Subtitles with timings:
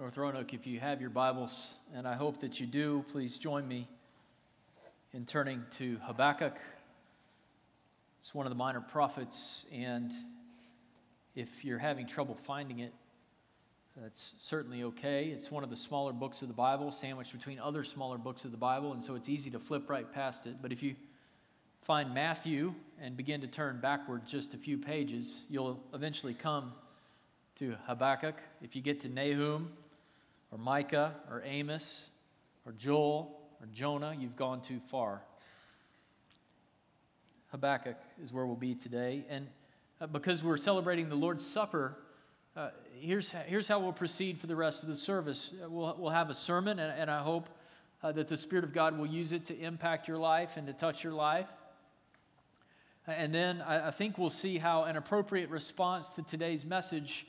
[0.00, 3.66] North Roanoke, if you have your Bibles, and I hope that you do, please join
[3.66, 3.88] me
[5.12, 6.56] in turning to Habakkuk.
[8.20, 10.12] It's one of the minor prophets, and
[11.34, 12.92] if you're having trouble finding it,
[14.00, 15.30] that's certainly okay.
[15.30, 18.52] It's one of the smaller books of the Bible, sandwiched between other smaller books of
[18.52, 20.62] the Bible, and so it's easy to flip right past it.
[20.62, 20.94] But if you
[21.82, 22.72] find Matthew
[23.02, 26.72] and begin to turn backward just a few pages, you'll eventually come
[27.56, 28.36] to Habakkuk.
[28.62, 29.72] If you get to Nahum,
[30.50, 32.00] or Micah or Amos
[32.66, 35.22] or Joel or Jonah, you've gone too far.
[37.50, 39.24] Habakkuk is where we'll be today.
[39.28, 39.46] And
[40.00, 41.96] uh, because we're celebrating the Lord's Supper,
[42.56, 42.70] uh,
[43.00, 45.52] here's, here's how we'll proceed for the rest of the service.
[45.64, 47.48] Uh, we'll, we'll have a sermon, and, and I hope
[48.02, 50.72] uh, that the Spirit of God will use it to impact your life and to
[50.72, 51.48] touch your life.
[53.06, 57.26] And then I, I think we'll see how an appropriate response to today's message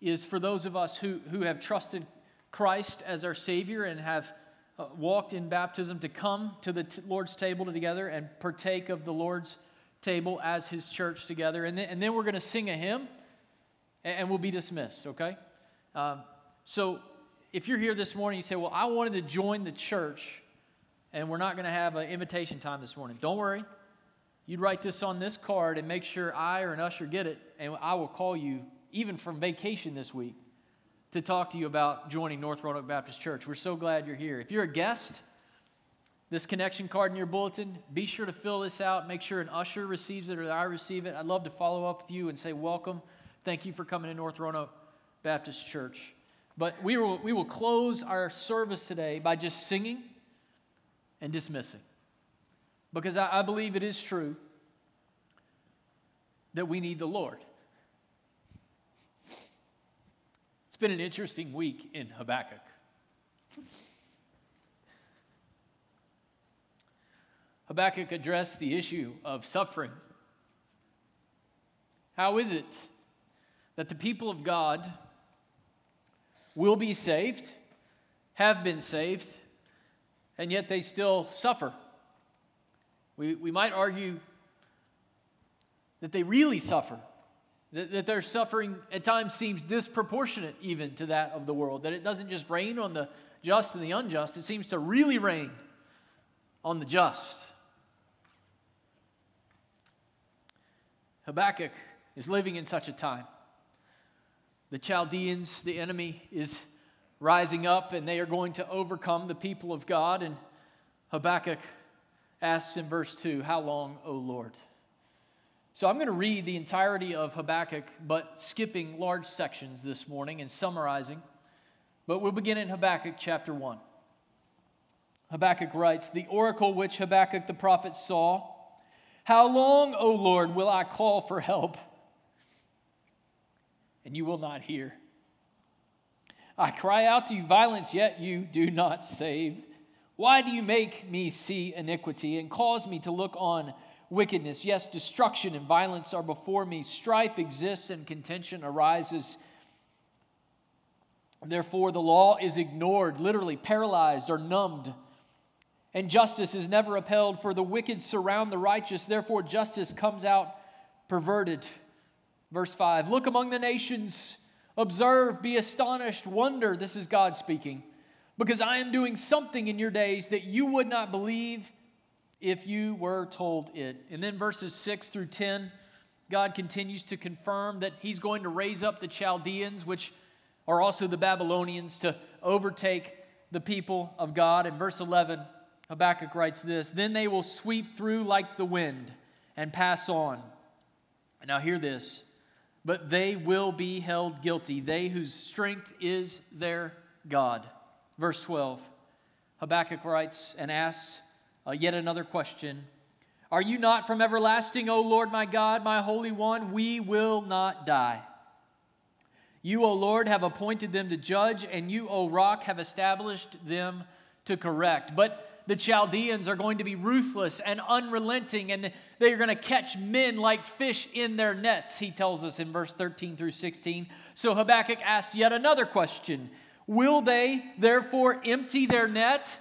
[0.00, 2.06] is for those of us who, who have trusted
[2.50, 4.32] Christ as our Savior and have
[4.78, 9.04] uh, walked in baptism to come to the t- Lord's table together and partake of
[9.04, 9.56] the Lord's
[10.02, 11.64] table as His church together.
[11.64, 13.08] And then, and then we're going to sing a hymn
[14.04, 15.36] and, and we'll be dismissed, okay?
[15.94, 16.20] Um,
[16.64, 17.00] so
[17.52, 20.42] if you're here this morning, you say, Well, I wanted to join the church
[21.12, 23.16] and we're not going to have an invitation time this morning.
[23.20, 23.64] Don't worry.
[24.44, 27.38] You'd write this on this card and make sure I or an usher get it,
[27.58, 28.60] and I will call you
[28.92, 30.34] even from vacation this week
[31.16, 33.46] to talk to you about joining North Roanoke Baptist Church.
[33.46, 34.38] We're so glad you're here.
[34.38, 35.22] If you're a guest,
[36.28, 39.08] this connection card in your bulletin, be sure to fill this out.
[39.08, 41.14] Make sure an usher receives it or I receive it.
[41.14, 43.00] I'd love to follow up with you and say, Welcome.
[43.46, 44.68] Thank you for coming to North Roanoke
[45.22, 46.12] Baptist Church.
[46.58, 50.02] But we will, we will close our service today by just singing
[51.22, 51.80] and dismissing.
[52.92, 54.36] Because I, I believe it is true
[56.52, 57.38] that we need the Lord.
[60.76, 62.60] It's been an interesting week in Habakkuk.
[67.64, 69.90] Habakkuk addressed the issue of suffering.
[72.14, 72.66] How is it
[73.76, 74.86] that the people of God
[76.54, 77.50] will be saved,
[78.34, 79.34] have been saved,
[80.36, 81.72] and yet they still suffer?
[83.16, 84.20] We, we might argue
[86.02, 87.00] that they really suffer
[87.72, 91.92] that, that their suffering at times seems disproportionate even to that of the world, that
[91.92, 93.08] it doesn't just rain on the
[93.42, 95.50] just and the unjust, it seems to really rain
[96.64, 97.44] on the just.
[101.26, 101.72] Habakkuk
[102.16, 103.24] is living in such a time.
[104.70, 106.58] The Chaldeans, the enemy, is
[107.20, 110.22] rising up and they are going to overcome the people of God.
[110.22, 110.36] And
[111.08, 111.58] Habakkuk
[112.42, 114.52] asks in verse 2, How long, O Lord?
[115.76, 120.40] So I'm going to read the entirety of Habakkuk, but skipping large sections this morning
[120.40, 121.20] and summarizing.
[122.06, 123.76] But we'll begin in Habakkuk chapter 1.
[125.30, 128.54] Habakkuk writes The oracle which Habakkuk the prophet saw
[129.24, 131.76] How long, O Lord, will I call for help?
[134.06, 134.94] And you will not hear.
[136.56, 139.62] I cry out to you violence, yet you do not save.
[140.16, 143.74] Why do you make me see iniquity and cause me to look on
[144.10, 144.64] wickedness.
[144.64, 146.82] Yes, destruction and violence are before me.
[146.82, 149.36] Strife exists and contention arises.
[151.44, 154.92] Therefore, the law is ignored, literally paralyzed or numbed.
[155.94, 159.06] And justice is never upheld, for the wicked surround the righteous.
[159.06, 160.54] Therefore, justice comes out
[161.08, 161.66] perverted.
[162.52, 164.38] Verse 5 Look among the nations,
[164.76, 166.76] observe, be astonished, wonder.
[166.76, 167.82] This is God speaking.
[168.38, 171.70] Because I am doing something in your days that you would not believe
[172.40, 173.96] if you were told it.
[174.10, 175.70] And then verses 6 through 10,
[176.30, 180.12] God continues to confirm that He's going to raise up the Chaldeans, which
[180.68, 183.14] are also the Babylonians, to overtake
[183.52, 184.66] the people of God.
[184.66, 185.40] In verse 11,
[185.88, 189.12] Habakkuk writes this Then they will sweep through like the wind
[189.56, 190.42] and pass on.
[191.46, 192.22] Now, hear this.
[192.84, 196.92] But they will be held guilty, they whose strength is their
[197.28, 197.64] God.
[198.18, 198.80] Verse 12,
[199.58, 201.20] Habakkuk writes and asks,
[201.66, 202.84] uh, yet another question
[203.50, 206.72] Are you not from everlasting, O Lord my God, my Holy One?
[206.72, 208.22] We will not die.
[209.62, 214.04] You, O Lord, have appointed them to judge, and you, O rock, have established them
[214.44, 215.16] to correct.
[215.16, 219.56] But the Chaldeans are going to be ruthless and unrelenting, and they are going to
[219.56, 224.06] catch men like fish in their nets, he tells us in verse 13 through 16.
[224.34, 226.50] So Habakkuk asked yet another question
[226.86, 229.58] Will they therefore empty their net?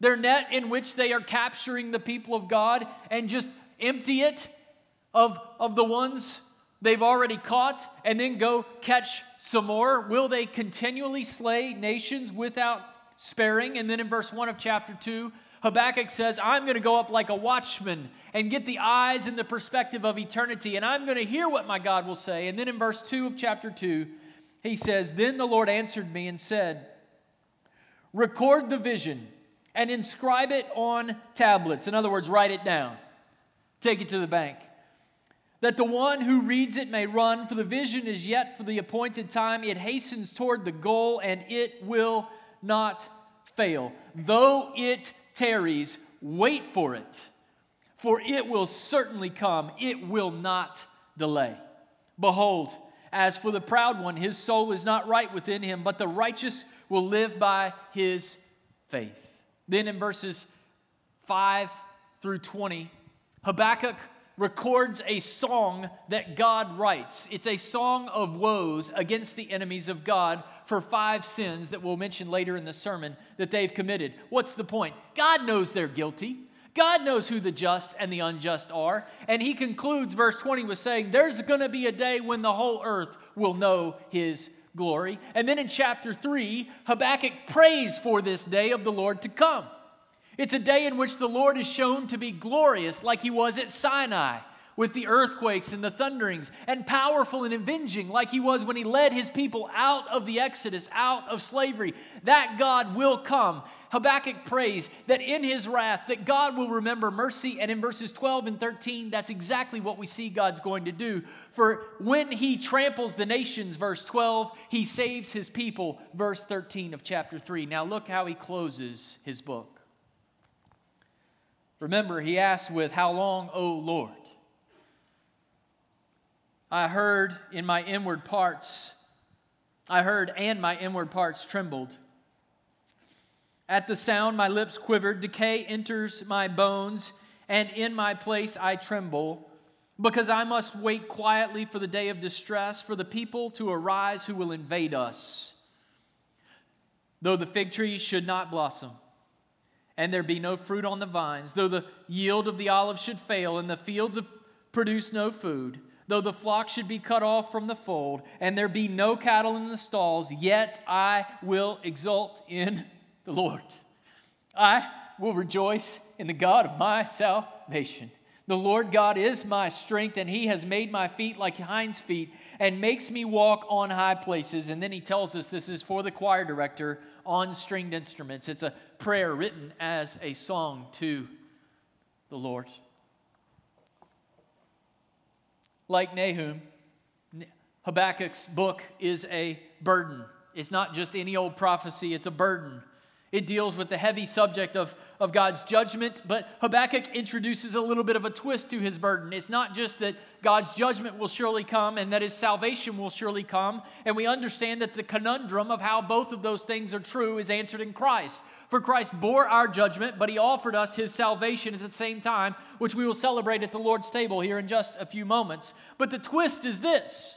[0.00, 3.48] Their net in which they are capturing the people of God and just
[3.78, 4.48] empty it
[5.14, 6.40] of, of the ones
[6.82, 10.00] they've already caught and then go catch some more?
[10.00, 12.80] Will they continually slay nations without
[13.16, 13.78] sparing?
[13.78, 15.30] And then in verse 1 of chapter 2,
[15.62, 19.36] Habakkuk says, I'm going to go up like a watchman and get the eyes and
[19.36, 22.48] the perspective of eternity, and I'm going to hear what my God will say.
[22.48, 24.06] And then in verse 2 of chapter 2,
[24.62, 26.86] he says, Then the Lord answered me and said,
[28.14, 29.28] Record the vision
[29.80, 31.88] and inscribe it on tablets.
[31.88, 32.98] In other words, write it down,
[33.80, 34.58] take it to the bank.
[35.62, 38.76] That the one who reads it may run, for the vision is yet for the
[38.76, 39.64] appointed time.
[39.64, 42.28] It hastens toward the goal, and it will
[42.60, 43.08] not
[43.56, 43.90] fail.
[44.14, 47.28] Though it tarries, wait for it,
[47.96, 49.72] for it will certainly come.
[49.80, 50.86] It will not
[51.16, 51.56] delay.
[52.18, 52.68] Behold,
[53.14, 56.66] as for the proud one, his soul is not right within him, but the righteous
[56.90, 58.36] will live by his
[58.88, 59.29] faith.
[59.70, 60.46] Then in verses
[61.26, 61.70] 5
[62.20, 62.90] through 20,
[63.44, 63.94] Habakkuk
[64.36, 67.28] records a song that God writes.
[67.30, 71.96] It's a song of woes against the enemies of God for five sins that we'll
[71.96, 74.14] mention later in the sermon that they've committed.
[74.28, 74.94] What's the point?
[75.14, 76.38] God knows they're guilty.
[76.74, 79.06] God knows who the just and the unjust are.
[79.28, 82.52] And he concludes verse 20 with saying, There's going to be a day when the
[82.52, 85.18] whole earth will know his glory.
[85.34, 89.66] And then in chapter 3, Habakkuk prays for this day of the Lord to come.
[90.38, 93.58] It's a day in which the Lord is shown to be glorious, like he was
[93.58, 94.38] at Sinai
[94.76, 98.84] with the earthquakes and the thunderings, and powerful and avenging, like he was when he
[98.84, 101.94] led his people out of the Exodus, out of slavery.
[102.24, 103.62] That God will come.
[103.90, 107.60] Habakkuk prays that in his wrath, that God will remember mercy.
[107.60, 111.22] And in verses 12 and 13, that's exactly what we see God's going to do.
[111.52, 117.02] For when he tramples the nations, verse 12, he saves his people, verse 13 of
[117.02, 117.66] chapter 3.
[117.66, 119.80] Now look how he closes his book.
[121.80, 124.12] Remember, he asks with, How long, O Lord?
[126.70, 128.92] I heard in my inward parts,
[129.88, 131.96] I heard and my inward parts trembled.
[133.68, 137.12] At the sound, my lips quivered, decay enters my bones,
[137.48, 139.48] and in my place I tremble,
[140.00, 144.24] because I must wait quietly for the day of distress, for the people to arise
[144.24, 145.52] who will invade us.
[147.20, 148.92] Though the fig tree should not blossom,
[149.96, 153.18] and there be no fruit on the vines, though the yield of the olive should
[153.18, 154.18] fail, and the fields
[154.72, 158.68] produce no food, though the flock should be cut off from the fold, and there
[158.68, 162.84] be no cattle in the stalls, yet I will exult in
[163.24, 163.62] the Lord.
[164.54, 164.86] I
[165.18, 168.10] will rejoice in the God of my salvation.
[168.46, 172.34] The Lord God is my strength, and He has made my feet like hinds' feet
[172.58, 174.68] and makes me walk on high places.
[174.68, 178.48] And then He tells us this is for the choir director on stringed instruments.
[178.48, 181.28] It's a prayer written as a song to
[182.28, 182.66] the Lord.
[185.90, 186.62] Like Nahum,
[187.84, 190.24] Habakkuk's book is a burden.
[190.54, 192.80] It's not just any old prophecy, it's a burden.
[193.32, 198.02] It deals with the heavy subject of, of God's judgment, but Habakkuk introduces a little
[198.02, 199.34] bit of a twist to his burden.
[199.34, 203.42] It's not just that God's judgment will surely come and that his salvation will surely
[203.42, 207.36] come, and we understand that the conundrum of how both of those things are true
[207.36, 208.42] is answered in Christ.
[208.70, 212.54] For Christ bore our judgment, but he offered us his salvation at the same time,
[212.78, 215.74] which we will celebrate at the Lord's table here in just a few moments.
[215.98, 217.36] But the twist is this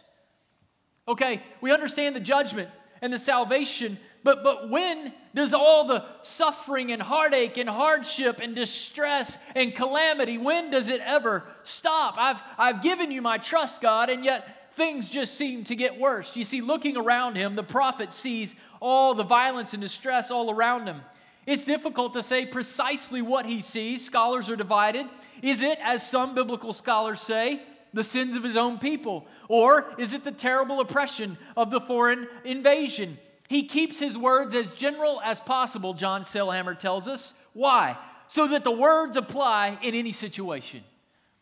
[1.06, 2.70] okay, we understand the judgment
[3.02, 8.56] and the salvation but, but when does all the suffering and heartache and hardship and
[8.56, 12.16] distress and calamity, when does it ever stop?
[12.18, 16.36] I've, I've given you my trust, God, and yet things just seem to get worse.
[16.36, 20.88] You see, looking around him, the prophet sees all the violence and distress all around
[20.88, 21.02] him.
[21.46, 24.06] It's difficult to say precisely what he sees.
[24.06, 25.06] Scholars are divided.
[25.42, 27.62] Is it, as some biblical scholars say,
[27.94, 29.28] the sins of his own people?
[29.50, 33.18] Or is it the terrible oppression of the foreign invasion?
[33.48, 37.34] He keeps his words as general as possible, John Sailhamer tells us.
[37.54, 37.98] Why?
[38.28, 40.84] So that the words apply in any situation.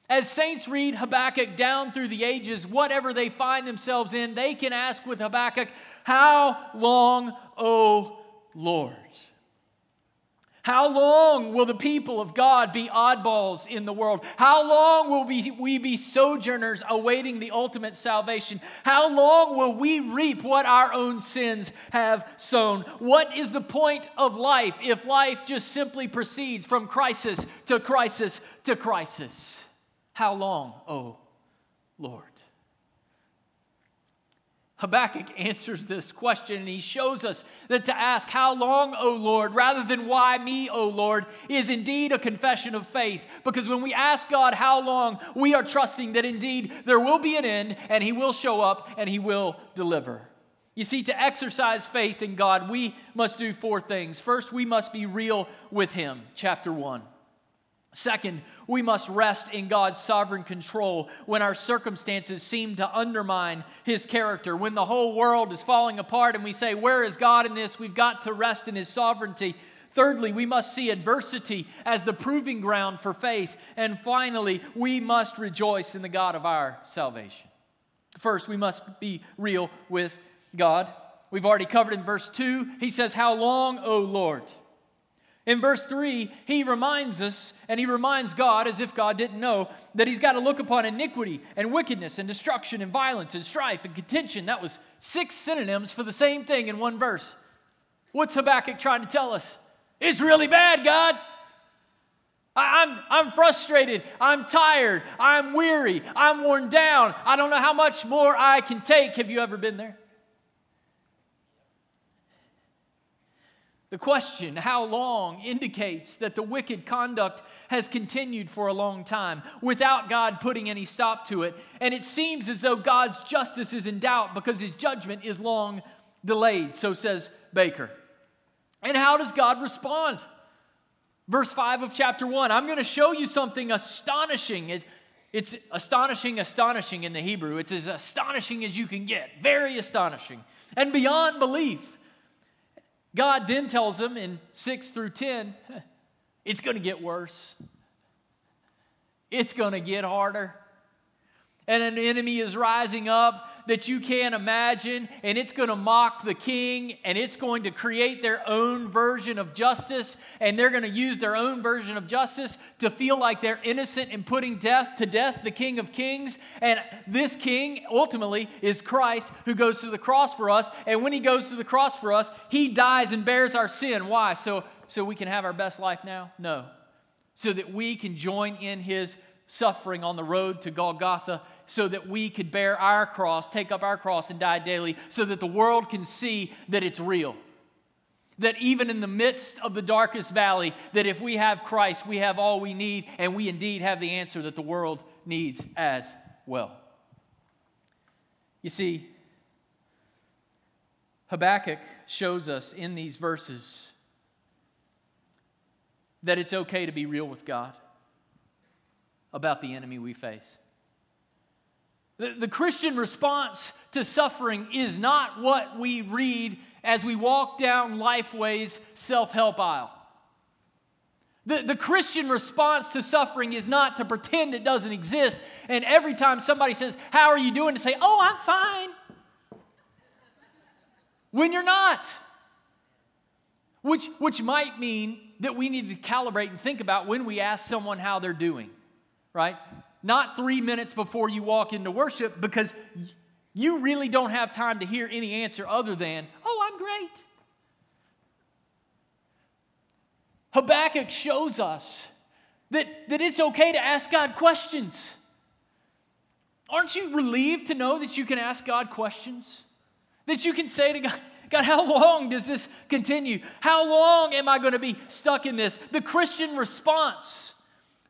[0.09, 4.73] As saints read Habakkuk down through the ages, whatever they find themselves in, they can
[4.73, 5.69] ask with Habakkuk,
[6.03, 8.19] How long, O
[8.53, 8.95] Lord?
[10.63, 14.23] How long will the people of God be oddballs in the world?
[14.37, 18.61] How long will we, we be sojourners awaiting the ultimate salvation?
[18.83, 22.81] How long will we reap what our own sins have sown?
[22.99, 28.39] What is the point of life if life just simply proceeds from crisis to crisis
[28.65, 29.63] to crisis?
[30.13, 31.17] How long, oh
[31.97, 32.30] Lord?
[34.81, 39.53] Habakkuk answers this question and he shows us that to ask, How long, O Lord,
[39.53, 43.23] rather than why me, O Lord, is indeed a confession of faith.
[43.43, 47.37] Because when we ask God how long, we are trusting that indeed there will be
[47.37, 50.27] an end and he will show up and he will deliver.
[50.73, 54.19] You see, to exercise faith in God, we must do four things.
[54.19, 57.03] First, we must be real with him, chapter 1.
[57.93, 64.05] Second, we must rest in God's sovereign control when our circumstances seem to undermine His
[64.05, 64.55] character.
[64.55, 67.77] When the whole world is falling apart and we say, Where is God in this?
[67.77, 69.55] We've got to rest in His sovereignty.
[69.93, 73.57] Thirdly, we must see adversity as the proving ground for faith.
[73.75, 77.49] And finally, we must rejoice in the God of our salvation.
[78.17, 80.17] First, we must be real with
[80.55, 80.89] God.
[81.29, 82.77] We've already covered in verse 2.
[82.79, 84.43] He says, How long, O Lord?
[85.45, 89.69] In verse 3, he reminds us, and he reminds God, as if God didn't know,
[89.95, 93.83] that he's got to look upon iniquity and wickedness and destruction and violence and strife
[93.83, 94.45] and contention.
[94.45, 97.35] That was six synonyms for the same thing in one verse.
[98.11, 99.57] What's Habakkuk trying to tell us?
[99.99, 101.15] It's really bad, God.
[102.55, 104.03] I'm, I'm frustrated.
[104.19, 105.03] I'm tired.
[105.19, 106.03] I'm weary.
[106.15, 107.15] I'm worn down.
[107.25, 109.15] I don't know how much more I can take.
[109.15, 109.97] Have you ever been there?
[113.91, 119.43] The question, how long, indicates that the wicked conduct has continued for a long time
[119.61, 121.55] without God putting any stop to it.
[121.81, 125.81] And it seems as though God's justice is in doubt because his judgment is long
[126.23, 127.89] delayed, so says Baker.
[128.81, 130.19] And how does God respond?
[131.27, 134.81] Verse 5 of chapter 1 I'm going to show you something astonishing.
[135.33, 137.57] It's astonishing, astonishing in the Hebrew.
[137.57, 140.45] It's as astonishing as you can get, very astonishing,
[140.77, 141.97] and beyond belief.
[143.15, 145.53] God then tells them in 6 through 10,
[146.45, 147.55] it's going to get worse.
[149.29, 150.55] It's going to get harder.
[151.71, 156.25] And an enemy is rising up that you can't imagine, and it's going to mock
[156.25, 160.83] the king, and it's going to create their own version of justice, and they're going
[160.83, 164.97] to use their own version of justice to feel like they're innocent in putting death
[164.97, 166.37] to death the King of Kings.
[166.59, 170.69] And this king ultimately is Christ who goes to the cross for us.
[170.85, 174.07] And when he goes to the cross for us, he dies and bears our sin.
[174.07, 174.33] Why?
[174.33, 176.33] So, so we can have our best life now?
[176.37, 176.65] No.
[177.35, 179.15] So that we can join in his
[179.47, 183.81] suffering on the road to Golgotha so that we could bear our cross, take up
[183.81, 187.33] our cross, and die daily, so that the world can see that it's real.
[188.39, 192.17] That even in the midst of the darkest valley, that if we have Christ, we
[192.17, 196.05] have all we need, and we indeed have the answer that the world needs as
[196.45, 196.75] well.
[198.61, 199.07] You see,
[201.27, 203.87] Habakkuk shows us in these verses
[206.23, 207.71] that it's okay to be real with God
[209.31, 210.57] about the enemy we face.
[212.21, 218.79] The, Christian response to suffering is not what we read as we walk down Lifeway's
[218.93, 219.91] self help aisle.
[221.47, 226.13] The, the Christian response to suffering is not to pretend it doesn't exist, and every
[226.13, 227.73] time somebody says, How are you doing?
[227.73, 228.89] to say, Oh, I'm fine.
[231.31, 232.07] When you're not.
[233.81, 237.65] Which, which might mean that we need to calibrate and think about when we ask
[237.65, 238.69] someone how they're doing,
[239.33, 239.55] right?
[240.03, 242.73] Not three minutes before you walk into worship because
[243.53, 247.23] you really don't have time to hear any answer other than, oh, I'm great.
[250.51, 252.07] Habakkuk shows us
[252.71, 255.15] that, that it's okay to ask God questions.
[256.69, 259.61] Aren't you relieved to know that you can ask God questions?
[260.25, 263.41] That you can say to God, God, how long does this continue?
[263.59, 265.77] How long am I going to be stuck in this?
[265.91, 267.53] The Christian response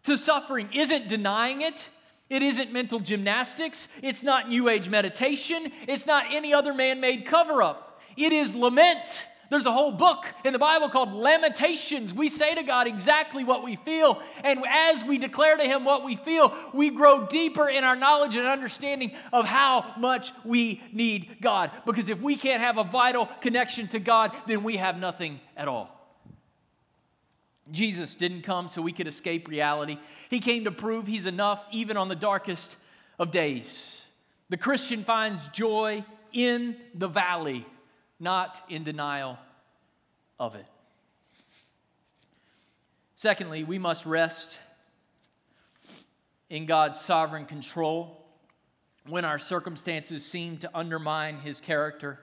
[0.03, 1.89] to suffering isn't denying it.
[2.29, 3.89] It isn't mental gymnastics.
[4.01, 5.71] It's not New Age meditation.
[5.87, 8.01] It's not any other man made cover up.
[8.15, 9.27] It is lament.
[9.49, 12.13] There's a whole book in the Bible called Lamentations.
[12.13, 14.21] We say to God exactly what we feel.
[14.45, 18.37] And as we declare to Him what we feel, we grow deeper in our knowledge
[18.37, 21.71] and understanding of how much we need God.
[21.85, 25.67] Because if we can't have a vital connection to God, then we have nothing at
[25.67, 26.00] all.
[27.69, 29.99] Jesus didn't come so we could escape reality.
[30.29, 32.75] He came to prove he's enough even on the darkest
[33.19, 34.01] of days.
[34.49, 36.03] The Christian finds joy
[36.33, 37.65] in the valley,
[38.19, 39.37] not in denial
[40.39, 40.65] of it.
[43.15, 44.57] Secondly, we must rest
[46.49, 48.25] in God's sovereign control
[49.07, 52.19] when our circumstances seem to undermine his character.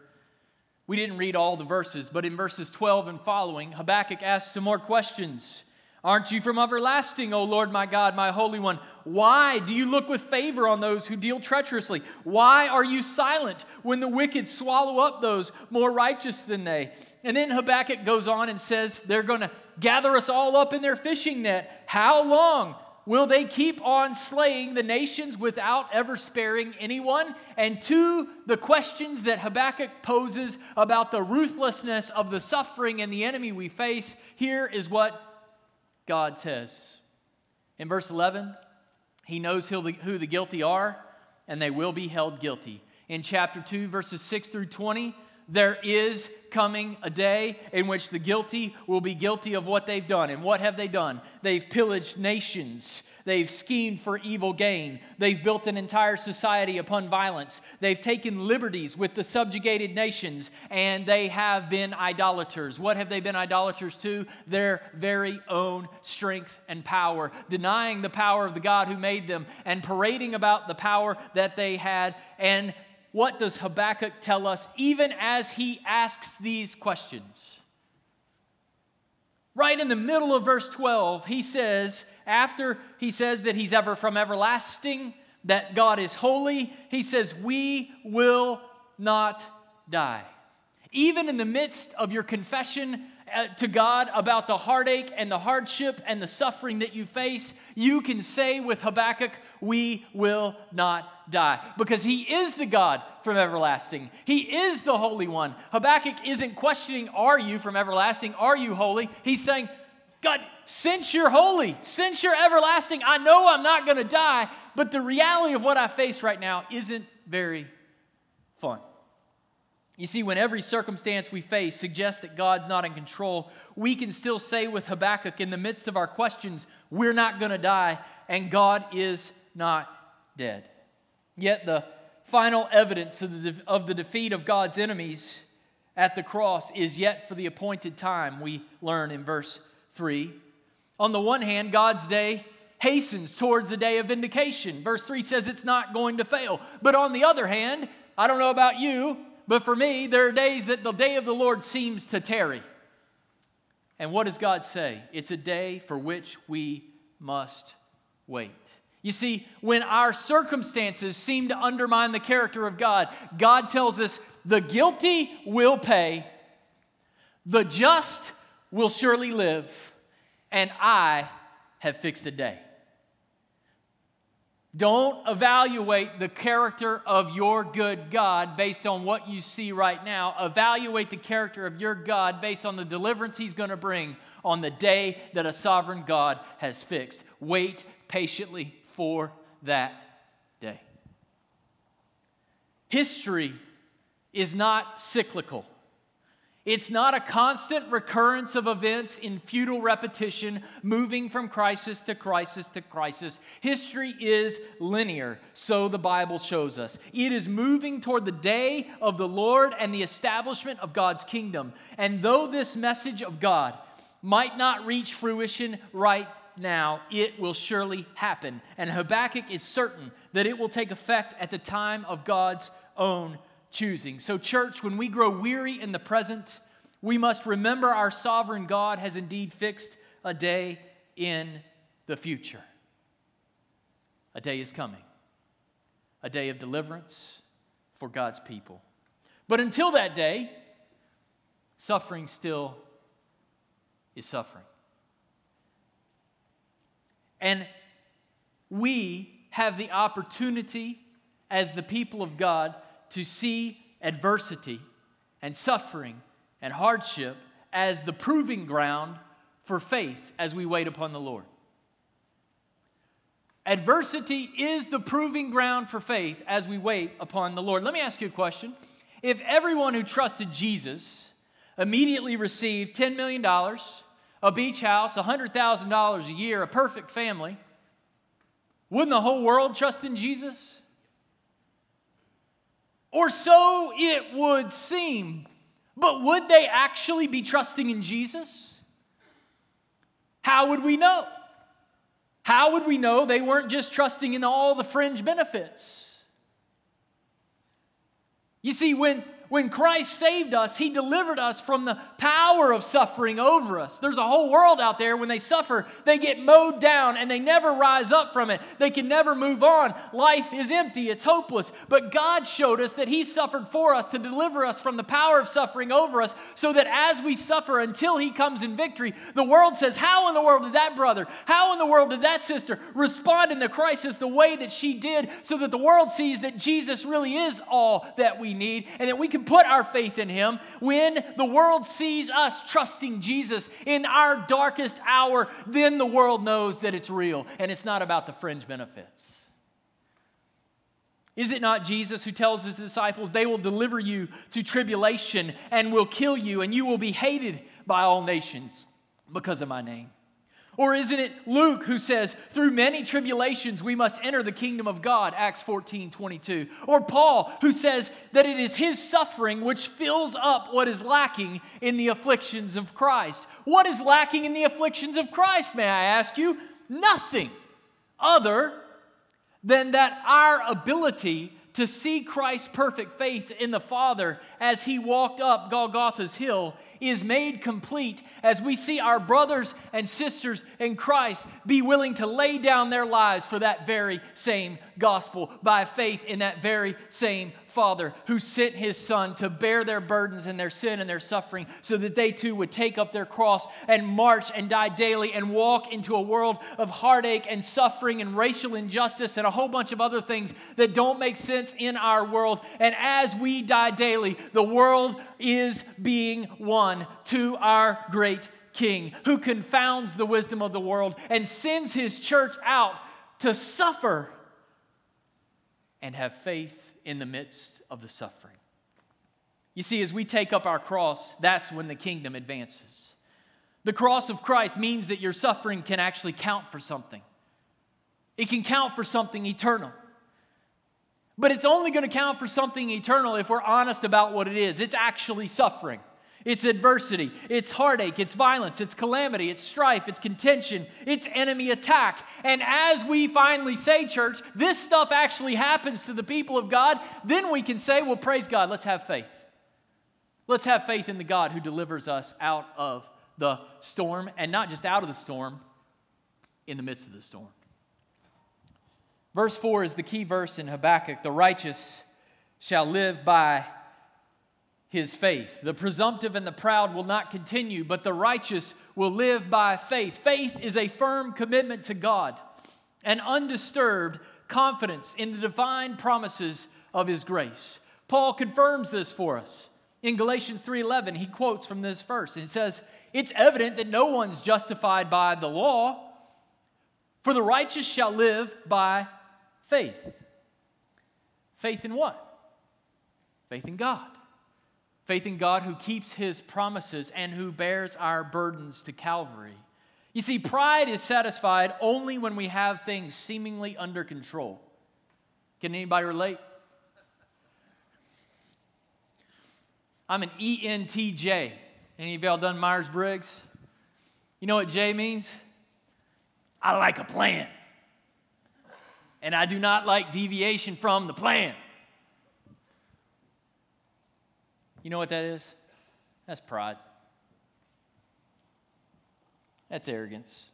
[0.89, 4.65] We didn't read all the verses, but in verses 12 and following, Habakkuk asks some
[4.65, 5.63] more questions
[6.03, 8.79] Aren't you from everlasting, O Lord my God, my Holy One?
[9.05, 12.01] Why do you look with favor on those who deal treacherously?
[12.25, 16.93] Why are you silent when the wicked swallow up those more righteous than they?
[17.23, 20.81] And then Habakkuk goes on and says, They're going to gather us all up in
[20.81, 21.83] their fishing net.
[21.85, 22.77] How long?
[23.09, 27.35] Will they keep on slaying the nations without ever sparing anyone?
[27.57, 33.25] And to the questions that Habakkuk poses about the ruthlessness of the suffering and the
[33.25, 35.19] enemy we face, here is what
[36.07, 36.97] God says.
[37.79, 38.55] In verse 11,
[39.25, 39.81] he knows who
[40.19, 41.03] the guilty are,
[41.49, 42.83] and they will be held guilty.
[43.09, 45.17] In chapter 2, verses 6 through 20,
[45.49, 50.07] there is coming a day in which the guilty will be guilty of what they've
[50.07, 50.31] done.
[50.31, 51.21] And what have they done?
[51.43, 53.03] They've pillaged nations.
[53.25, 55.01] They've schemed for evil gain.
[55.19, 57.61] They've built an entire society upon violence.
[57.79, 62.81] They've taken liberties with the subjugated nations, and they have been idolaters.
[62.81, 64.25] What have they been idolaters to?
[64.47, 69.45] Their very own strength and power, denying the power of the God who made them
[69.67, 72.15] and parading about the power that they had.
[72.39, 72.73] And
[73.13, 77.61] what does Habakkuk tell us even as he asks these questions?
[79.55, 83.97] Right in the middle of verse 12, he says, after he says that he's ever
[83.97, 88.61] from everlasting, that God is holy, he says, We will
[88.99, 89.45] not
[89.89, 90.25] die.
[90.93, 95.39] Even in the midst of your confession uh, to God about the heartache and the
[95.39, 101.31] hardship and the suffering that you face, you can say with Habakkuk, We will not
[101.31, 101.61] die.
[101.77, 104.11] Because he is the God from everlasting.
[104.25, 105.55] He is the Holy One.
[105.73, 108.35] Habakkuk isn't questioning, Are you from everlasting?
[108.35, 109.11] Are you holy?
[109.23, 109.69] He's saying,
[110.21, 114.91] God, since you're holy, since you're everlasting, I know I'm not going to die, but
[114.91, 117.67] the reality of what I face right now isn't very
[118.61, 118.81] fun.
[119.97, 124.13] You see, when every circumstance we face suggests that God's not in control, we can
[124.13, 127.99] still say with Habakkuk, in the midst of our questions, we're not going to die,
[128.29, 129.91] and God is not
[130.37, 130.65] dead.
[131.37, 131.85] Yet the
[132.25, 135.41] final evidence of the, of the defeat of God's enemies
[135.97, 139.59] at the cross is yet for the appointed time, we learn in verse
[139.95, 140.33] 3.
[141.01, 142.45] On the one hand, God's day
[142.81, 144.85] hastens towards the day of vindication.
[144.85, 146.61] Verse 3 says it's not going to fail.
[146.81, 149.17] But on the other hand, I don't know about you,
[149.49, 152.63] but for me, there are days that the day of the Lord seems to tarry.
[153.99, 155.03] And what does God say?
[155.13, 156.85] It's a day for which we
[157.19, 157.75] must
[158.29, 158.53] wait.
[159.03, 164.19] You see, when our circumstances seem to undermine the character of God, God tells us
[164.45, 166.27] the guilty will pay,
[167.47, 168.33] the just
[168.71, 169.93] will surely live,
[170.51, 171.29] and I
[171.79, 172.59] have fixed a day.
[174.77, 180.35] Don't evaluate the character of your good God based on what you see right now.
[180.41, 184.61] Evaluate the character of your God based on the deliverance He's going to bring on
[184.61, 187.25] the day that a sovereign God has fixed.
[187.41, 189.31] Wait patiently for
[189.63, 189.93] that
[190.61, 190.81] day.
[192.89, 193.55] History
[194.33, 195.65] is not cyclical.
[196.65, 202.67] It's not a constant recurrence of events in futile repetition, moving from crisis to crisis
[202.75, 203.39] to crisis.
[203.61, 206.99] History is linear, so the Bible shows us.
[207.13, 211.73] It is moving toward the day of the Lord and the establishment of God's kingdom.
[211.97, 213.79] And though this message of God
[214.23, 216.27] might not reach fruition right
[216.59, 218.61] now, it will surely happen.
[218.77, 223.39] And Habakkuk is certain that it will take effect at the time of God's own
[223.71, 224.21] choosing.
[224.21, 226.61] So, church, when we grow weary in the present,
[227.03, 230.79] we must remember our sovereign God has indeed fixed a day
[231.17, 231.61] in
[232.07, 232.63] the future.
[234.35, 235.03] A day is coming,
[236.23, 237.41] a day of deliverance
[237.99, 238.83] for God's people.
[239.49, 240.51] But until that day,
[241.79, 242.77] suffering still
[244.15, 244.65] is suffering.
[247.41, 247.67] And
[248.71, 251.01] we have the opportunity
[251.51, 252.75] as the people of God
[253.11, 254.81] to see adversity
[255.41, 256.21] and suffering
[256.61, 257.37] and hardship
[257.73, 259.19] as the proving ground
[259.65, 261.45] for faith as we wait upon the Lord.
[263.67, 267.85] Adversity is the proving ground for faith as we wait upon the Lord.
[267.85, 268.75] Let me ask you a question.
[269.23, 271.31] If everyone who trusted Jesus
[271.77, 273.43] immediately received $10 million,
[274.43, 277.57] a beach house, $100,000 a year, a perfect family,
[278.91, 280.77] wouldn't the whole world trust in Jesus?
[283.11, 285.47] Or so it would seem.
[285.97, 288.77] But would they actually be trusting in Jesus?
[290.43, 291.27] How would we know?
[292.43, 296.05] How would we know they weren't just trusting in all the fringe benefits?
[298.63, 303.39] You see, when, when Christ saved us, He delivered us from the power of suffering
[303.39, 303.99] over us.
[303.99, 307.39] There's a whole world out there when they suffer, they get mowed down and they
[307.39, 308.61] never rise up from it.
[308.79, 309.95] They can never move on.
[310.13, 311.73] Life is empty, it's hopeless.
[311.89, 315.41] But God showed us that He suffered for us to deliver us from the power
[315.41, 319.45] of suffering over us, so that as we suffer until He comes in victory, the
[319.45, 322.43] world says, How in the world did that brother, how in the world did that
[322.43, 326.41] sister respond in the crisis the way that she did, so that the world sees
[326.41, 329.85] that Jesus really is all that we need and that we can can put our
[329.85, 335.99] faith in Him when the world sees us trusting Jesus in our darkest hour, then
[335.99, 339.35] the world knows that it's real and it's not about the fringe benefits.
[341.37, 345.93] Is it not Jesus who tells his disciples, They will deliver you to tribulation and
[345.93, 348.87] will kill you, and you will be hated by all nations
[349.33, 350.11] because of my name?
[350.79, 355.03] Or isn't it Luke who says, through many tribulations we must enter the kingdom of
[355.03, 356.69] God, Acts 14 22?
[356.87, 361.61] Or Paul who says that it is his suffering which fills up what is lacking
[361.81, 363.45] in the afflictions of Christ.
[363.65, 366.57] What is lacking in the afflictions of Christ, may I ask you?
[366.89, 367.51] Nothing
[368.21, 368.73] other
[369.65, 375.41] than that our ability to see Christ's perfect faith in the Father as he walked
[375.41, 381.47] up Golgotha's hill is made complete as we see our brothers and sisters in Christ
[381.65, 386.41] be willing to lay down their lives for that very same gospel by faith in
[386.41, 391.01] that very same Father who sent his Son to bear their burdens and their sin
[391.01, 394.69] and their suffering so that they too would take up their cross and march and
[394.69, 399.47] die daily and walk into a world of heartache and suffering and racial injustice and
[399.47, 402.61] a whole bunch of other things that don't make sense in our world.
[402.81, 409.39] And as we die daily, the world is being won to our great King who
[409.39, 412.95] confounds the wisdom of the world and sends his church out
[413.41, 414.31] to suffer
[416.03, 418.55] and have faith in the midst of the suffering.
[419.75, 423.15] You see, as we take up our cross, that's when the kingdom advances.
[423.85, 427.23] The cross of Christ means that your suffering can actually count for something,
[428.37, 429.93] it can count for something eternal.
[431.41, 434.57] But it's only going to count for something eternal if we're honest about what it
[434.57, 434.81] is.
[434.81, 436.01] It's actually suffering.
[436.45, 442.25] It's adversity, it's heartache, it's violence, it's calamity, it's strife, it's contention, it's enemy attack.
[442.45, 447.01] And as we finally say, church, this stuff actually happens to the people of God,
[447.25, 449.27] then we can say, well, praise God, let's have faith.
[450.47, 454.71] Let's have faith in the God who delivers us out of the storm, and not
[454.71, 455.61] just out of the storm,
[456.67, 457.49] in the midst of the storm.
[459.35, 461.23] Verse 4 is the key verse in Habakkuk.
[461.23, 462.03] The righteous
[462.59, 463.65] shall live by
[464.89, 465.61] his faith.
[465.63, 470.19] The presumptive and the proud will not continue, but the righteous will live by faith.
[470.19, 472.39] Faith is a firm commitment to God,
[473.05, 477.79] an undisturbed confidence in the divine promises of his grace.
[478.09, 479.69] Paul confirms this for us.
[480.03, 482.35] In Galatians 3:11, he quotes from this verse.
[482.35, 482.81] He says,
[483.13, 486.13] "It's evident that no one's justified by the law,
[487.23, 489.07] for the righteous shall live by
[489.67, 490.15] faith.
[491.57, 492.25] Faith in what?
[493.49, 494.18] Faith in God.
[495.09, 499.57] Faith in God who keeps his promises and who bears our burdens to Calvary.
[500.13, 504.61] You see, pride is satisfied only when we have things seemingly under control.
[505.63, 506.37] Can anybody relate?
[510.11, 511.53] I'm an ENTJ.
[511.99, 513.35] Any of y'all done Myers Briggs?
[514.41, 515.35] You know what J means?
[516.61, 517.49] I like a plan
[519.23, 521.55] and I do not like deviation from the plan.
[524.89, 525.47] You know what that is?
[526.27, 526.79] That's pride.
[529.69, 530.45] That's arrogance.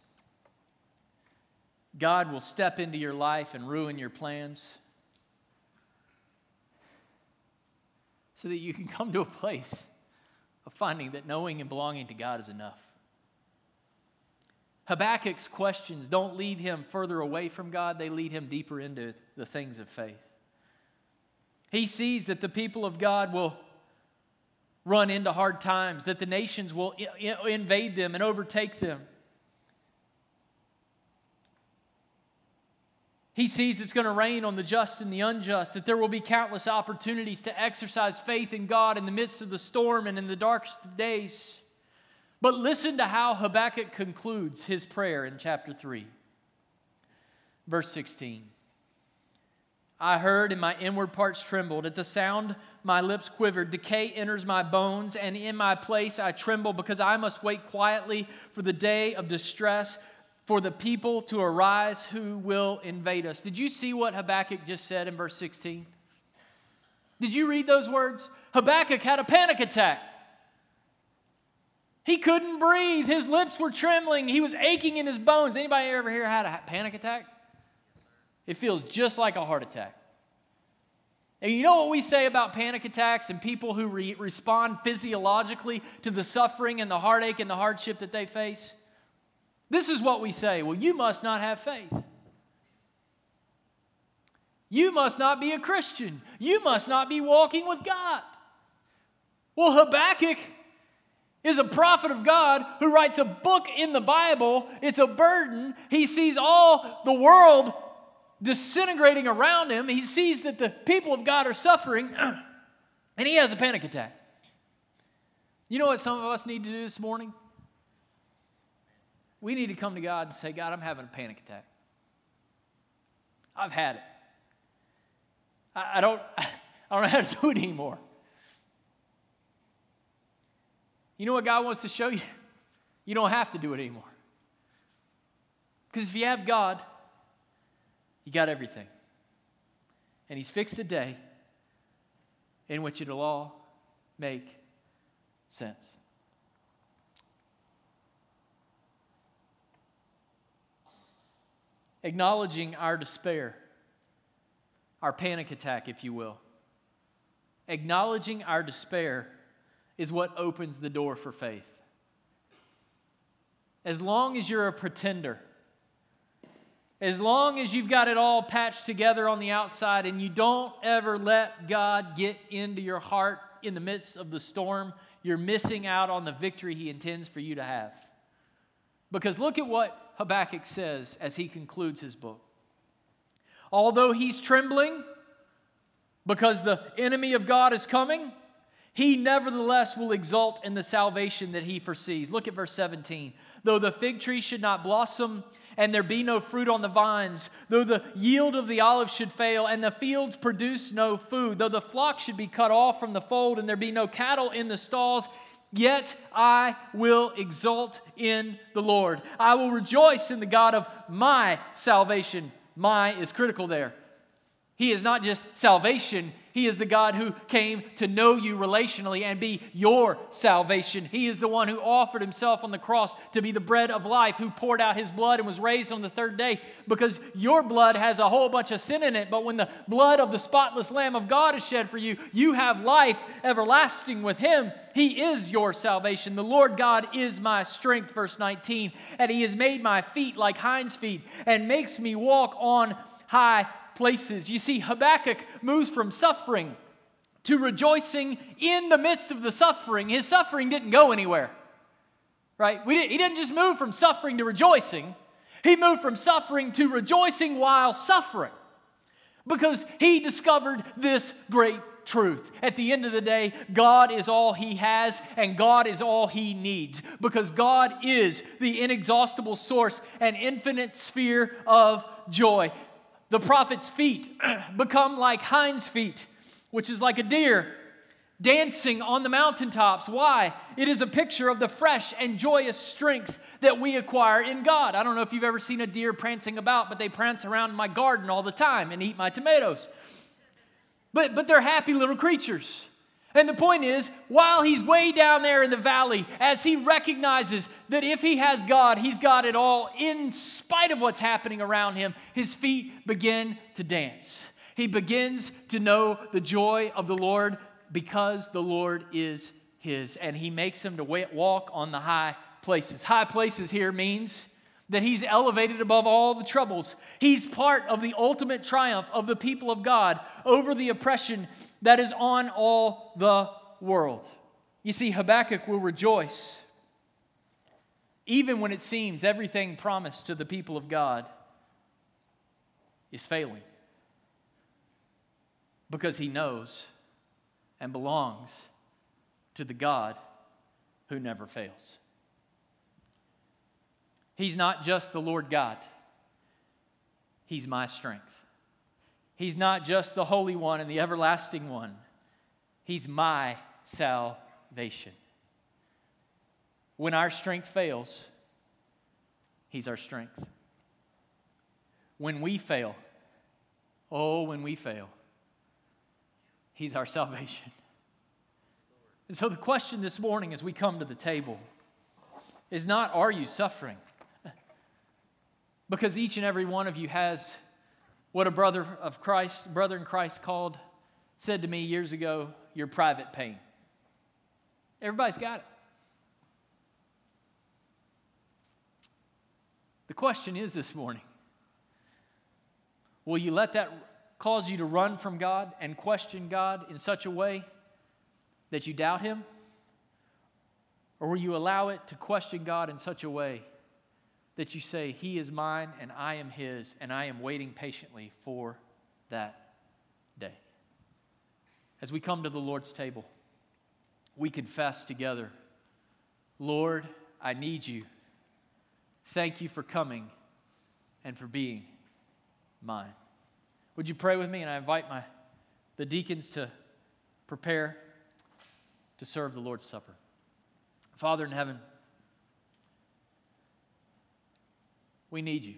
[1.96, 4.66] God will step into your life and ruin your plans
[8.34, 9.86] so that you can come to a place
[10.66, 12.80] of finding that knowing and belonging to God is enough.
[14.86, 19.46] Habakkuk's questions don't lead him further away from God, they lead him deeper into the
[19.46, 20.18] things of faith.
[21.70, 23.56] He sees that the people of God will
[24.84, 26.94] run into hard times, that the nations will
[27.46, 29.00] invade them and overtake them.
[33.32, 36.08] He sees it's going to rain on the just and the unjust, that there will
[36.08, 40.16] be countless opportunities to exercise faith in God in the midst of the storm and
[40.18, 41.56] in the darkest of days.
[42.40, 46.06] But listen to how Habakkuk concludes his prayer in chapter 3.
[47.66, 48.44] Verse 16.
[50.00, 51.86] I heard, and my inward parts trembled.
[51.86, 53.70] At the sound, my lips quivered.
[53.70, 58.28] Decay enters my bones, and in my place I tremble because I must wait quietly
[58.52, 59.96] for the day of distress,
[60.46, 63.40] for the people to arise who will invade us.
[63.40, 65.86] Did you see what Habakkuk just said in verse 16?
[67.20, 68.28] Did you read those words?
[68.52, 70.02] Habakkuk had a panic attack.
[72.04, 73.06] He couldn't breathe.
[73.06, 74.28] His lips were trembling.
[74.28, 75.56] He was aching in his bones.
[75.56, 77.26] Anybody ever here had a panic attack?
[78.46, 79.96] It feels just like a heart attack.
[81.40, 85.82] And you know what we say about panic attacks and people who re- respond physiologically
[86.02, 88.72] to the suffering and the heartache and the hardship that they face?
[89.68, 91.92] This is what we say well, you must not have faith.
[94.70, 96.22] You must not be a Christian.
[96.38, 98.22] You must not be walking with God.
[99.54, 100.38] Well, Habakkuk
[101.44, 104.66] is a prophet of God who writes a book in the Bible.
[104.82, 105.74] It's a burden.
[105.90, 107.72] He sees all the world
[108.44, 109.88] disintegrating around him.
[109.88, 112.10] He sees that the people of God are suffering,
[113.16, 114.14] and he has a panic attack.
[115.68, 117.32] You know what some of us need to do this morning?
[119.40, 121.64] We need to come to God and say, God, I'm having a panic attack.
[123.56, 124.02] I've had it.
[125.74, 126.46] I, I don't, I
[126.90, 127.98] don't know how to do it anymore.
[131.16, 132.20] You know what God wants to show you?
[133.04, 134.02] You don't have to do it anymore.
[135.90, 136.82] Because if you have God,
[138.24, 138.86] you got everything.
[140.28, 141.16] And He's fixed a day
[142.68, 143.68] in which it'll all
[144.18, 144.46] make
[145.50, 145.84] sense.
[152.02, 153.56] Acknowledging our despair,
[155.02, 156.38] our panic attack, if you will.
[157.66, 159.28] Acknowledging our despair
[159.96, 161.64] is what opens the door for faith.
[163.86, 165.40] As long as you're a pretender,
[167.04, 170.72] as long as you've got it all patched together on the outside and you don't
[170.82, 175.86] ever let God get into your heart in the midst of the storm, you're missing
[175.86, 177.92] out on the victory He intends for you to have.
[179.12, 182.40] Because look at what Habakkuk says as he concludes his book.
[183.70, 185.04] Although he's trembling
[186.26, 188.32] because the enemy of God is coming,
[188.94, 192.30] he nevertheless will exult in the salvation that he foresees.
[192.30, 193.34] Look at verse 17.
[193.62, 195.44] Though the fig tree should not blossom,
[195.76, 199.32] and there be no fruit on the vines, though the yield of the olive should
[199.32, 203.12] fail, and the fields produce no food, though the flock should be cut off from
[203.12, 205.28] the fold, and there be no cattle in the stalls,
[205.72, 209.22] yet I will exult in the Lord.
[209.38, 212.52] I will rejoice in the God of my salvation.
[212.76, 213.94] My is critical there.
[214.76, 219.24] He is not just salvation, he is the God who came to know you relationally
[219.24, 221.04] and be your salvation.
[221.04, 224.06] He is the one who offered himself on the cross to be the bread of
[224.06, 227.64] life, who poured out his blood and was raised on the third day because your
[227.64, 229.32] blood has a whole bunch of sin in it.
[229.32, 232.52] But when the blood of the spotless Lamb of God is shed for you, you
[232.52, 234.70] have life everlasting with him.
[234.94, 236.36] He is your salvation.
[236.36, 240.56] The Lord God is my strength, verse 19, and he has made my feet like
[240.56, 244.48] hinds' feet and makes me walk on high places.
[244.48, 246.76] You see, Habakkuk moves from suffering
[247.44, 250.08] to rejoicing in the midst of the suffering.
[250.08, 251.50] His suffering didn't go anywhere,
[252.58, 252.84] right?
[252.86, 255.14] Didn't, he didn't just move from suffering to rejoicing,
[255.62, 258.52] he moved from suffering to rejoicing while suffering
[259.46, 262.50] because he discovered this great truth.
[262.62, 266.26] At the end of the day, God is all he has and God is all
[266.26, 272.72] he needs because God is the inexhaustible source and infinite sphere of joy
[273.34, 274.30] the prophet's feet
[274.76, 276.24] become like hinds' feet,
[276.70, 277.66] which is like a deer
[278.40, 280.08] dancing on the mountaintops.
[280.08, 280.54] Why?
[280.76, 284.94] It is a picture of the fresh and joyous strength that we acquire in God.
[284.94, 287.74] I don't know if you've ever seen a deer prancing about, but they prance around
[287.74, 289.88] my garden all the time and eat my tomatoes.
[291.12, 292.86] But, but they're happy little creatures.
[293.34, 297.68] And the point is, while he's way down there in the valley, as he recognizes
[297.88, 301.96] that if he has God, he's got it all, in spite of what's happening around
[301.96, 304.46] him, his feet begin to dance.
[304.76, 307.58] He begins to know the joy of the Lord
[307.90, 310.16] because the Lord is his.
[310.16, 313.02] And he makes him to walk on the high places.
[313.02, 314.46] High places here means
[314.90, 316.94] that he's elevated above all the troubles.
[317.18, 321.48] He's part of the ultimate triumph of the people of God over the oppression
[321.82, 324.28] that is on all the world.
[324.82, 326.60] You see, Habakkuk will rejoice
[328.26, 331.26] even when it seems everything promised to the people of God
[333.12, 333.62] is failing
[335.90, 336.86] because he knows
[337.80, 338.50] and belongs
[339.54, 340.16] to the God
[341.08, 341.98] who never fails.
[344.36, 345.78] He's not just the Lord God,
[347.46, 348.44] He's my strength.
[349.36, 351.94] He's not just the Holy One and the Everlasting One,
[352.84, 355.12] He's my salvation.
[356.96, 358.24] When our strength fails,
[359.68, 360.38] He's our strength.
[362.18, 362.94] When we fail,
[364.10, 365.08] oh, when we fail,
[366.72, 367.70] He's our salvation.
[369.28, 371.58] And so the question this morning as we come to the table
[372.70, 373.96] is not, Are you suffering?
[375.90, 377.54] Because each and every one of you has
[378.32, 380.78] what a brother of Christ, brother in Christ called,
[381.38, 383.58] said to me years ago, your private pain.
[385.00, 385.66] Everybody's got it.
[390.08, 391.22] The question is this morning
[393.24, 393.90] will you let that
[394.38, 397.64] cause you to run from God and question God in such a way
[398.70, 399.44] that you doubt Him?
[401.20, 403.62] Or will you allow it to question God in such a way
[404.56, 408.32] that you say, He is mine and I am His, and I am waiting patiently
[408.44, 408.78] for
[409.30, 409.70] that
[410.38, 410.52] day?
[412.02, 413.24] As we come to the Lord's table,
[414.36, 415.50] we confess together,
[416.58, 417.08] Lord,
[417.40, 418.04] I need you.
[419.26, 420.28] Thank you for coming
[421.24, 421.84] and for being
[422.82, 423.12] mine.
[423.96, 424.60] Would you pray with me?
[424.60, 425.22] And I invite my,
[425.96, 426.68] the deacons to
[427.46, 427.96] prepare
[429.18, 430.12] to serve the Lord's Supper.
[431.16, 431.78] Father in heaven,
[435.30, 435.74] we need you.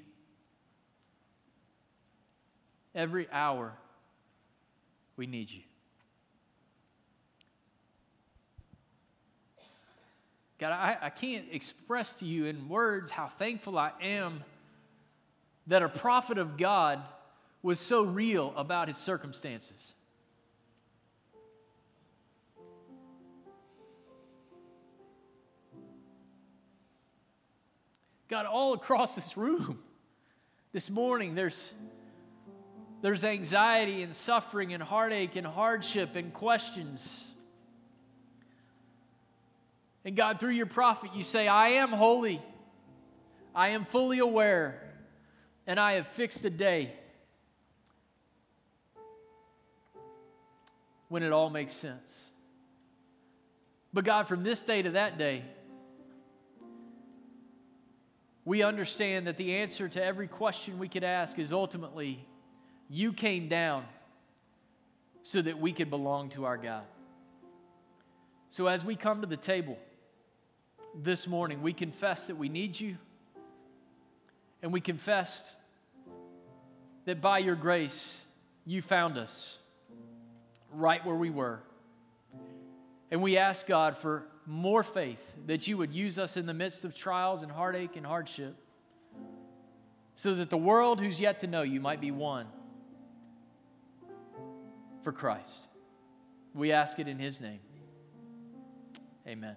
[2.95, 3.73] Every hour,
[5.17, 5.63] we need you.
[10.59, 14.43] God, I, I can't express to you in words how thankful I am
[15.67, 17.03] that a prophet of God
[17.63, 19.93] was so real about his circumstances.
[28.29, 29.79] God, all across this room
[30.73, 31.73] this morning, there's,
[33.01, 37.25] there's anxiety and suffering and heartache and hardship and questions.
[40.05, 42.43] And God, through your prophet, you say, I am holy,
[43.55, 44.83] I am fully aware,
[45.67, 46.93] and I have fixed a day
[51.09, 52.19] when it all makes sense.
[53.93, 55.45] But God, from this day to that day,
[58.47, 62.25] we understand that the answer to every question we could ask is ultimately,
[62.89, 63.85] you came down
[65.25, 66.85] so that we could belong to our God.
[68.51, 69.77] So as we come to the table,
[70.95, 72.97] this morning, we confess that we need you,
[74.63, 75.57] and we confess
[77.05, 78.19] that by your grace,
[78.65, 79.59] you found us
[80.73, 81.61] right where we were.
[83.11, 86.85] And we ask God for more faith that you would use us in the midst
[86.85, 88.55] of trials and heartache and hardship
[90.15, 92.47] so that the world who's yet to know you might be won
[95.03, 95.69] for Christ.
[96.55, 97.61] We ask it in His name.
[99.27, 99.57] Amen.